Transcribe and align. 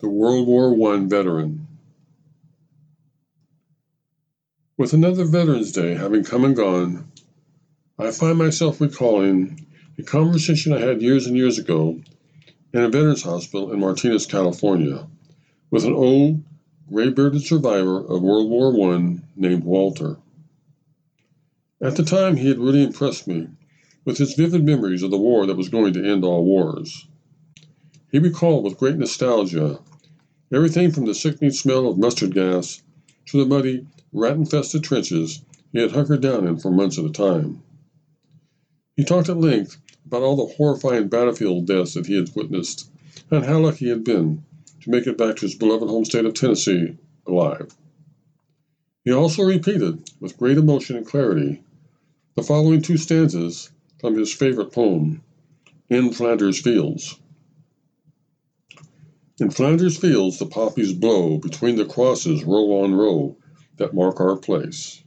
The 0.00 0.08
World 0.08 0.46
War 0.46 0.94
I 0.94 1.04
veteran. 1.06 1.66
With 4.76 4.92
another 4.92 5.24
Veterans 5.24 5.72
Day 5.72 5.94
having 5.94 6.22
come 6.22 6.44
and 6.44 6.54
gone, 6.54 7.10
I 7.98 8.12
find 8.12 8.38
myself 8.38 8.80
recalling 8.80 9.66
a 9.98 10.04
conversation 10.04 10.72
I 10.72 10.78
had 10.78 11.02
years 11.02 11.26
and 11.26 11.36
years 11.36 11.58
ago 11.58 12.00
in 12.72 12.80
a 12.80 12.88
veterans 12.88 13.24
hospital 13.24 13.72
in 13.72 13.80
Martinez, 13.80 14.26
California, 14.26 15.08
with 15.72 15.84
an 15.84 15.94
old, 15.94 16.44
gray 16.88 17.10
bearded 17.10 17.42
survivor 17.42 17.98
of 17.98 18.22
World 18.22 18.48
War 18.48 18.94
I 18.94 19.18
named 19.34 19.64
Walter. 19.64 20.18
At 21.80 21.96
the 21.96 22.04
time, 22.04 22.36
he 22.36 22.46
had 22.46 22.60
really 22.60 22.84
impressed 22.84 23.26
me 23.26 23.48
with 24.04 24.18
his 24.18 24.34
vivid 24.34 24.64
memories 24.64 25.02
of 25.02 25.10
the 25.10 25.18
war 25.18 25.44
that 25.46 25.56
was 25.56 25.68
going 25.68 25.94
to 25.94 26.08
end 26.08 26.24
all 26.24 26.44
wars. 26.44 27.08
He 28.12 28.20
recalled 28.20 28.62
with 28.62 28.78
great 28.78 28.96
nostalgia 28.96 29.80
everything 30.52 30.90
from 30.90 31.06
the 31.06 31.14
sickening 31.14 31.50
smell 31.50 31.86
of 31.88 31.98
mustard 31.98 32.34
gas 32.34 32.82
to 33.26 33.38
the 33.38 33.46
muddy, 33.46 33.86
rat 34.12 34.36
infested 34.36 34.82
trenches 34.82 35.42
he 35.72 35.78
had 35.78 35.92
hunkered 35.92 36.22
down 36.22 36.46
in 36.46 36.56
for 36.56 36.70
months 36.70 36.98
at 36.98 37.04
a 37.04 37.10
time. 37.10 37.62
He 38.96 39.04
talked 39.04 39.28
at 39.28 39.36
length 39.36 39.76
about 40.06 40.22
all 40.22 40.36
the 40.36 40.54
horrifying 40.54 41.08
battlefield 41.08 41.66
deaths 41.66 41.94
that 41.94 42.06
he 42.06 42.16
had 42.16 42.34
witnessed 42.34 42.90
and 43.30 43.44
how 43.44 43.58
lucky 43.58 43.84
he 43.84 43.90
had 43.90 44.04
been 44.04 44.42
to 44.80 44.90
make 44.90 45.06
it 45.06 45.18
back 45.18 45.36
to 45.36 45.42
his 45.42 45.54
beloved 45.54 45.88
home 45.88 46.04
state 46.04 46.24
of 46.24 46.34
Tennessee 46.34 46.96
alive. 47.26 47.76
He 49.04 49.12
also 49.12 49.42
repeated, 49.42 50.10
with 50.20 50.38
great 50.38 50.58
emotion 50.58 50.96
and 50.96 51.06
clarity, 51.06 51.62
the 52.34 52.42
following 52.42 52.80
two 52.82 52.96
stanzas 52.96 53.70
from 54.00 54.16
his 54.16 54.32
favorite 54.32 54.72
poem, 54.72 55.22
In 55.90 56.12
Flanders 56.12 56.60
Fields. 56.60 57.18
In 59.40 59.50
Flanders 59.50 59.96
fields 59.96 60.40
the 60.40 60.46
poppies 60.46 60.92
blow 60.92 61.38
between 61.38 61.76
the 61.76 61.84
crosses 61.84 62.42
row 62.42 62.82
on 62.82 62.94
row 62.94 63.36
that 63.76 63.94
mark 63.94 64.20
our 64.20 64.36
place. 64.36 65.04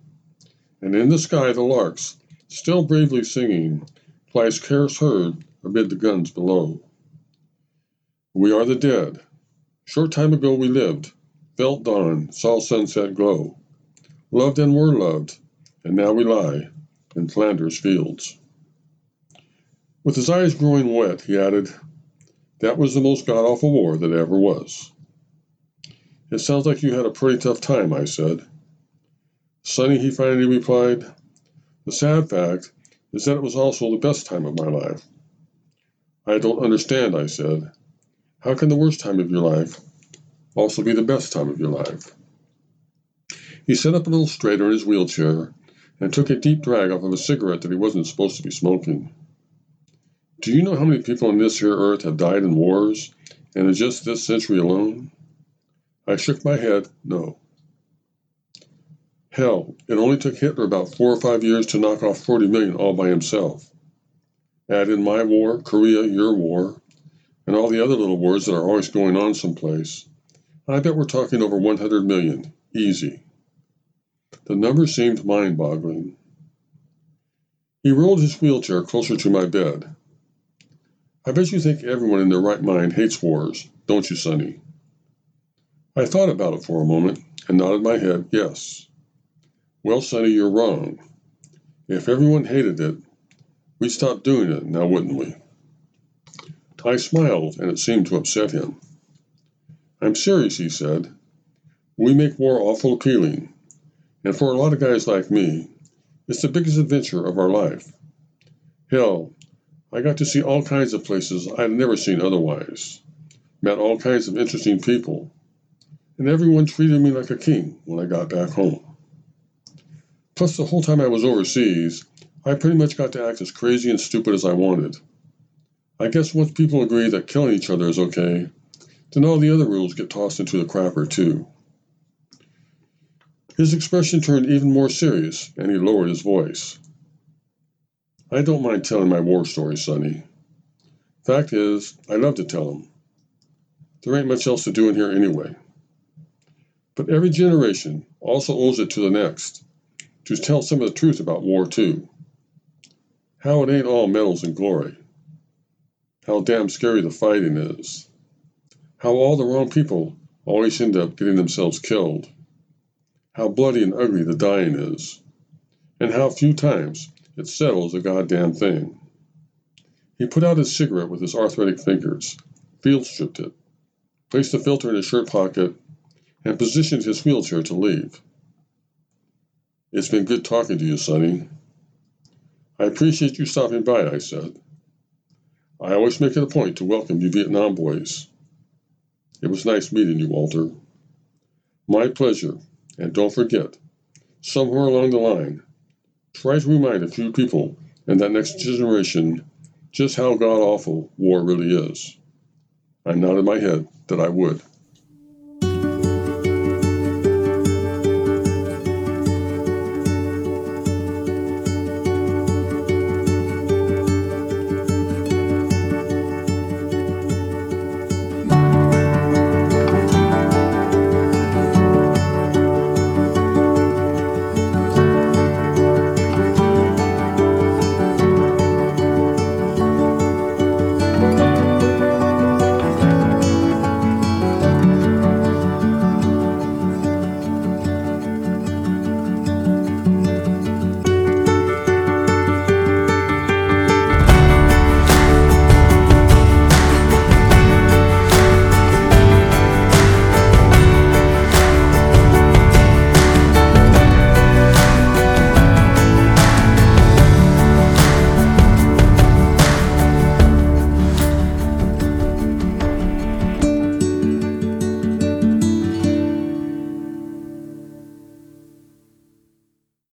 And 0.81 0.95
in 0.95 1.09
the 1.09 1.19
sky 1.19 1.51
the 1.51 1.63
larks, 1.63 2.15
still 2.47 2.85
bravely 2.85 3.25
singing, 3.25 3.85
fly 4.31 4.47
scarce 4.47 4.99
heard 4.99 5.43
amid 5.65 5.89
the 5.89 5.97
guns 5.97 6.31
below. 6.31 6.81
We 8.33 8.53
are 8.53 8.63
the 8.63 8.75
dead. 8.75 9.19
Short 9.83 10.13
time 10.13 10.31
ago 10.31 10.53
we 10.53 10.69
lived, 10.69 11.11
felt 11.57 11.83
dawn, 11.83 12.31
saw 12.31 12.61
sunset 12.61 13.13
glow, 13.13 13.57
loved 14.31 14.59
and 14.59 14.73
were 14.73 14.97
loved, 14.97 15.39
and 15.83 15.93
now 15.93 16.13
we 16.13 16.23
lie 16.23 16.69
in 17.17 17.27
Flanders 17.27 17.77
fields. 17.77 18.37
With 20.05 20.15
his 20.15 20.29
eyes 20.29 20.55
growing 20.55 20.93
wet, 20.93 21.21
he 21.21 21.37
added, 21.37 21.69
that 22.62 22.78
was 22.78 22.94
the 22.94 23.02
most 23.02 23.26
god 23.26 23.44
awful 23.44 23.72
war 23.72 23.98
that 23.98 24.12
ever 24.12 24.38
was. 24.38 24.92
It 26.31 26.40
sounds 26.40 26.66
like 26.66 26.81
you 26.81 26.94
had 26.94 27.06
a 27.06 27.12
pretty 27.12 27.40
tough 27.40 27.59
time, 27.59 27.92
I 27.92 28.06
said. 28.06 28.45
Sonny, 29.64 29.98
he 29.98 30.11
finally 30.11 30.45
replied, 30.45 31.04
the 31.86 31.92
sad 31.92 32.30
fact 32.30 32.71
is 33.11 33.26
that 33.26 33.36
it 33.36 33.44
was 33.44 33.55
also 33.55 33.92
the 33.92 33.98
best 33.98 34.27
time 34.27 34.45
of 34.45 34.58
my 34.58 34.67
life. 34.67 35.05
I 36.26 36.38
don't 36.38 36.64
understand, 36.64 37.16
I 37.16 37.26
said. 37.26 37.71
How 38.39 38.54
can 38.55 38.70
the 38.70 38.76
worst 38.76 39.00
time 39.00 39.20
of 39.20 39.30
your 39.30 39.42
life 39.42 39.80
also 40.55 40.83
be 40.83 40.94
the 40.94 41.02
best 41.02 41.33
time 41.33 41.50
of 41.50 41.60
your 41.60 41.71
life? 41.71 42.16
He 43.66 43.76
sat 43.76 43.95
up 43.95 44.08
a 44.08 44.10
little 44.10 44.27
straighter 44.27 44.66
in 44.66 44.71
his 44.71 44.86
wheelchair 44.86 45.54
and 46.00 46.14
took 46.14 46.30
a 46.30 46.36
deep 46.36 46.61
drag 46.61 46.92
off 46.92 47.04
of 47.04 47.14
a 47.14 47.17
cigarette 47.17 47.61
that 47.61 47.71
he 47.71 47.77
wasn't 47.77 48.08
supposed 48.08 48.38
to 48.38 48.44
be 48.44 48.52
smoking. 48.52 49.14
Do 50.41 50.52
you 50.52 50.63
know 50.63 50.75
how 50.75 50.85
many 50.85 51.03
people 51.03 51.27
on 51.27 51.37
this 51.37 51.59
here 51.59 51.77
earth 51.77 52.02
have 52.02 52.17
died 52.17 52.41
in 52.41 52.55
wars, 52.55 53.13
and 53.55 53.67
in 53.67 53.73
just 53.75 54.05
this 54.05 54.23
century 54.23 54.57
alone? 54.57 55.11
I 56.07 56.15
shook 56.15 56.43
my 56.43 56.57
head, 56.57 56.87
no. 57.03 57.37
Hell, 59.29 59.75
it 59.87 59.99
only 59.99 60.17
took 60.17 60.35
Hitler 60.35 60.63
about 60.63 60.95
four 60.95 61.13
or 61.13 61.21
five 61.21 61.43
years 61.43 61.67
to 61.67 61.79
knock 61.79 62.02
off 62.02 62.17
40 62.25 62.47
million 62.47 62.75
all 62.75 62.93
by 62.93 63.07
himself. 63.09 63.71
Add 64.67 64.89
in 64.89 65.03
my 65.03 65.23
war, 65.23 65.61
Korea, 65.61 66.02
your 66.02 66.33
war, 66.33 66.81
and 67.45 67.55
all 67.55 67.69
the 67.69 67.83
other 67.83 67.95
little 67.95 68.17
wars 68.17 68.47
that 68.47 68.55
are 68.55 68.67
always 68.67 68.89
going 68.89 69.15
on 69.15 69.35
someplace. 69.35 70.09
I 70.67 70.79
bet 70.79 70.95
we're 70.95 71.05
talking 71.05 71.43
over 71.43 71.58
100 71.58 72.03
million, 72.03 72.52
easy. 72.75 73.21
The 74.45 74.55
number 74.55 74.87
seemed 74.87 75.23
mind 75.23 75.58
boggling. 75.58 76.17
He 77.83 77.91
rolled 77.91 78.21
his 78.21 78.41
wheelchair 78.41 78.81
closer 78.81 79.15
to 79.17 79.29
my 79.29 79.45
bed. 79.45 79.95
I 81.23 81.32
bet 81.33 81.52
you 81.52 81.59
think 81.59 81.83
everyone 81.83 82.21
in 82.21 82.30
their 82.30 82.42
right 82.42 82.61
mind 82.61 82.93
hates 82.93 83.21
wars, 83.21 83.70
don't 83.86 84.09
you, 84.09 84.15
Sonny? 84.15 84.59
I 85.95 86.05
thought 86.05 86.30
about 86.30 86.55
it 86.55 86.64
for 86.64 86.82
a 86.82 86.86
moment 86.86 87.20
and 87.48 87.59
nodded 87.59 87.83
my 87.83 87.98
head, 87.98 88.30
yes. 88.32 88.87
Well, 89.83 90.02
Sonny, 90.02 90.30
you're 90.30 90.49
wrong. 90.49 90.99
If 91.87 92.09
everyone 92.09 92.45
hated 92.45 92.80
it, 92.80 92.95
we'd 93.77 93.89
stop 93.89 94.23
doing 94.23 94.52
it, 94.52 94.65
now 94.65 94.87
wouldn't 94.87 95.17
we? 95.17 95.36
I 96.83 96.95
smiled, 96.95 97.59
and 97.59 97.70
it 97.70 97.77
seemed 97.77 98.08
to 98.08 98.15
upset 98.15 98.49
him. 98.49 98.77
I'm 100.02 100.15
serious, 100.15 100.58
he 100.58 100.70
said. 100.70 101.14
We 101.98 102.15
make 102.15 102.39
war 102.39 102.59
awful 102.59 102.93
appealing, 102.93 103.53
and 104.23 104.36
for 104.36 104.52
a 104.52 104.58
lot 104.58 104.73
of 104.73 104.80
guys 104.80 105.05
like 105.05 105.30
me, 105.30 105.70
it's 106.27 106.42
the 106.42 106.48
biggest 106.48 106.80
adventure 106.80 107.23
of 107.23 107.38
our 107.38 107.49
life. 107.49 107.92
Hell, 108.89 109.33
I 109.93 110.02
got 110.02 110.17
to 110.17 110.25
see 110.25 110.41
all 110.41 110.63
kinds 110.63 110.93
of 110.93 111.03
places 111.03 111.49
I'd 111.57 111.71
never 111.71 111.97
seen 111.97 112.21
otherwise, 112.21 113.02
met 113.61 113.77
all 113.77 113.97
kinds 113.97 114.29
of 114.29 114.37
interesting 114.37 114.79
people, 114.79 115.29
and 116.17 116.29
everyone 116.29 116.65
treated 116.65 117.02
me 117.02 117.11
like 117.11 117.29
a 117.29 117.35
king 117.35 117.77
when 117.83 117.99
I 117.99 118.07
got 118.07 118.29
back 118.29 118.52
home. 118.52 118.79
Plus, 120.35 120.55
the 120.55 120.65
whole 120.65 120.81
time 120.81 121.02
I 121.02 121.07
was 121.07 121.25
overseas, 121.25 122.05
I 122.45 122.55
pretty 122.55 122.77
much 122.77 122.95
got 122.95 123.11
to 123.13 123.27
act 123.27 123.41
as 123.41 123.52
crazy 123.52 123.89
and 123.89 123.99
stupid 123.99 124.33
as 124.33 124.45
I 124.45 124.53
wanted. 124.53 124.95
I 125.99 126.08
guess 126.08 126.33
once 126.33 126.52
people 126.52 126.81
agree 126.81 127.09
that 127.09 127.27
killing 127.27 127.53
each 127.53 127.69
other 127.69 127.89
is 127.89 127.99
okay, 127.99 128.50
then 129.12 129.25
all 129.25 129.39
the 129.39 129.53
other 129.53 129.68
rules 129.68 129.94
get 129.94 130.09
tossed 130.09 130.39
into 130.39 130.57
the 130.57 130.65
crapper, 130.65 131.07
too. 131.07 131.47
His 133.57 133.73
expression 133.73 134.21
turned 134.21 134.45
even 134.45 134.71
more 134.71 134.89
serious, 134.89 135.51
and 135.57 135.69
he 135.69 135.77
lowered 135.77 136.09
his 136.09 136.21
voice. 136.21 136.79
I 138.33 138.42
don't 138.42 138.63
mind 138.63 138.86
telling 138.86 139.09
my 139.09 139.19
war 139.19 139.44
stories, 139.44 139.83
Sonny. 139.83 140.24
Fact 141.25 141.51
is, 141.51 141.97
I 142.09 142.15
love 142.15 142.36
to 142.36 142.45
tell 142.45 142.71
them. 142.71 142.88
There 144.03 144.15
ain't 144.15 144.30
much 144.30 144.47
else 144.47 144.63
to 144.63 144.71
do 144.71 144.88
in 144.88 144.95
here 144.95 145.12
anyway. 145.12 145.53
But 146.95 147.09
every 147.09 147.30
generation 147.30 148.06
also 148.21 148.57
owes 148.57 148.80
it 148.80 148.91
to 148.91 149.01
the 149.01 149.09
next 149.09 149.65
to 150.25 150.38
tell 150.38 150.62
some 150.62 150.81
of 150.81 150.88
the 150.88 150.94
truth 150.94 151.19
about 151.19 151.44
war, 151.44 151.68
too. 151.68 152.07
How 153.39 153.63
it 153.63 153.69
ain't 153.69 153.86
all 153.86 154.07
medals 154.07 154.44
and 154.44 154.56
glory. 154.56 154.95
How 156.25 156.39
damn 156.39 156.69
scary 156.69 157.01
the 157.01 157.12
fighting 157.12 157.57
is. 157.57 158.07
How 158.95 159.11
all 159.11 159.35
the 159.35 159.44
wrong 159.44 159.69
people 159.69 160.15
always 160.45 160.79
end 160.79 160.95
up 160.95 161.17
getting 161.17 161.35
themselves 161.35 161.79
killed. 161.79 162.29
How 163.33 163.50
bloody 163.50 163.83
and 163.83 163.94
ugly 163.94 164.23
the 164.23 164.35
dying 164.35 164.75
is. 164.75 165.19
And 166.00 166.13
how 166.13 166.29
few 166.29 166.53
times 166.53 167.09
it 167.38 167.48
settles 167.48 167.94
a 167.94 168.00
goddamn 168.00 168.54
thing. 168.54 169.00
He 170.18 170.28
put 170.28 170.44
out 170.44 170.57
his 170.57 170.75
cigarette 170.75 171.10
with 171.10 171.22
his 171.22 171.36
arthritic 171.36 171.80
fingers, 171.80 172.38
field 172.81 173.06
stripped 173.06 173.39
it, 173.39 173.51
placed 174.30 174.51
the 174.51 174.60
filter 174.60 174.89
in 174.89 174.95
his 174.95 175.06
shirt 175.06 175.28
pocket, 175.28 175.74
and 176.45 176.60
positioned 176.60 177.04
his 177.04 177.24
wheelchair 177.24 177.63
to 177.63 177.74
leave. 177.74 178.22
It's 179.92 180.10
been 180.10 180.25
good 180.25 180.45
talking 180.45 180.78
to 180.78 180.86
you, 180.86 180.98
Sonny. 180.98 181.50
I 182.80 182.86
appreciate 182.86 183.38
you 183.38 183.45
stopping 183.45 183.83
by, 183.83 184.10
I 184.10 184.18
said. 184.19 184.56
I 185.80 185.94
always 185.94 186.22
make 186.22 186.38
it 186.38 186.44
a 186.44 186.48
point 186.48 186.78
to 186.78 186.86
welcome 186.86 187.22
you 187.22 187.30
Vietnam 187.30 187.75
boys. 187.75 188.28
It 189.42 189.48
was 189.48 189.66
nice 189.66 189.92
meeting 189.92 190.19
you, 190.19 190.28
Walter. 190.28 190.69
My 191.88 192.07
pleasure, 192.07 192.57
and 192.98 193.12
don't 193.12 193.33
forget, 193.33 193.78
somewhere 194.42 194.83
along 194.83 195.10
the 195.10 195.18
line, 195.18 195.63
Try 196.33 196.60
to 196.60 196.68
remind 196.68 197.04
a 197.04 197.07
few 197.07 197.31
people 197.31 197.78
and 198.07 198.19
that 198.19 198.31
next 198.31 198.60
generation 198.60 199.45
just 199.92 200.16
how 200.16 200.36
god 200.36 200.60
awful 200.60 201.12
war 201.18 201.44
really 201.44 201.75
is. 201.92 202.18
I 203.06 203.13
nodded 203.13 203.45
my 203.45 203.60
head 203.60 203.88
that 204.07 204.19
I 204.19 204.30
would. 204.30 204.62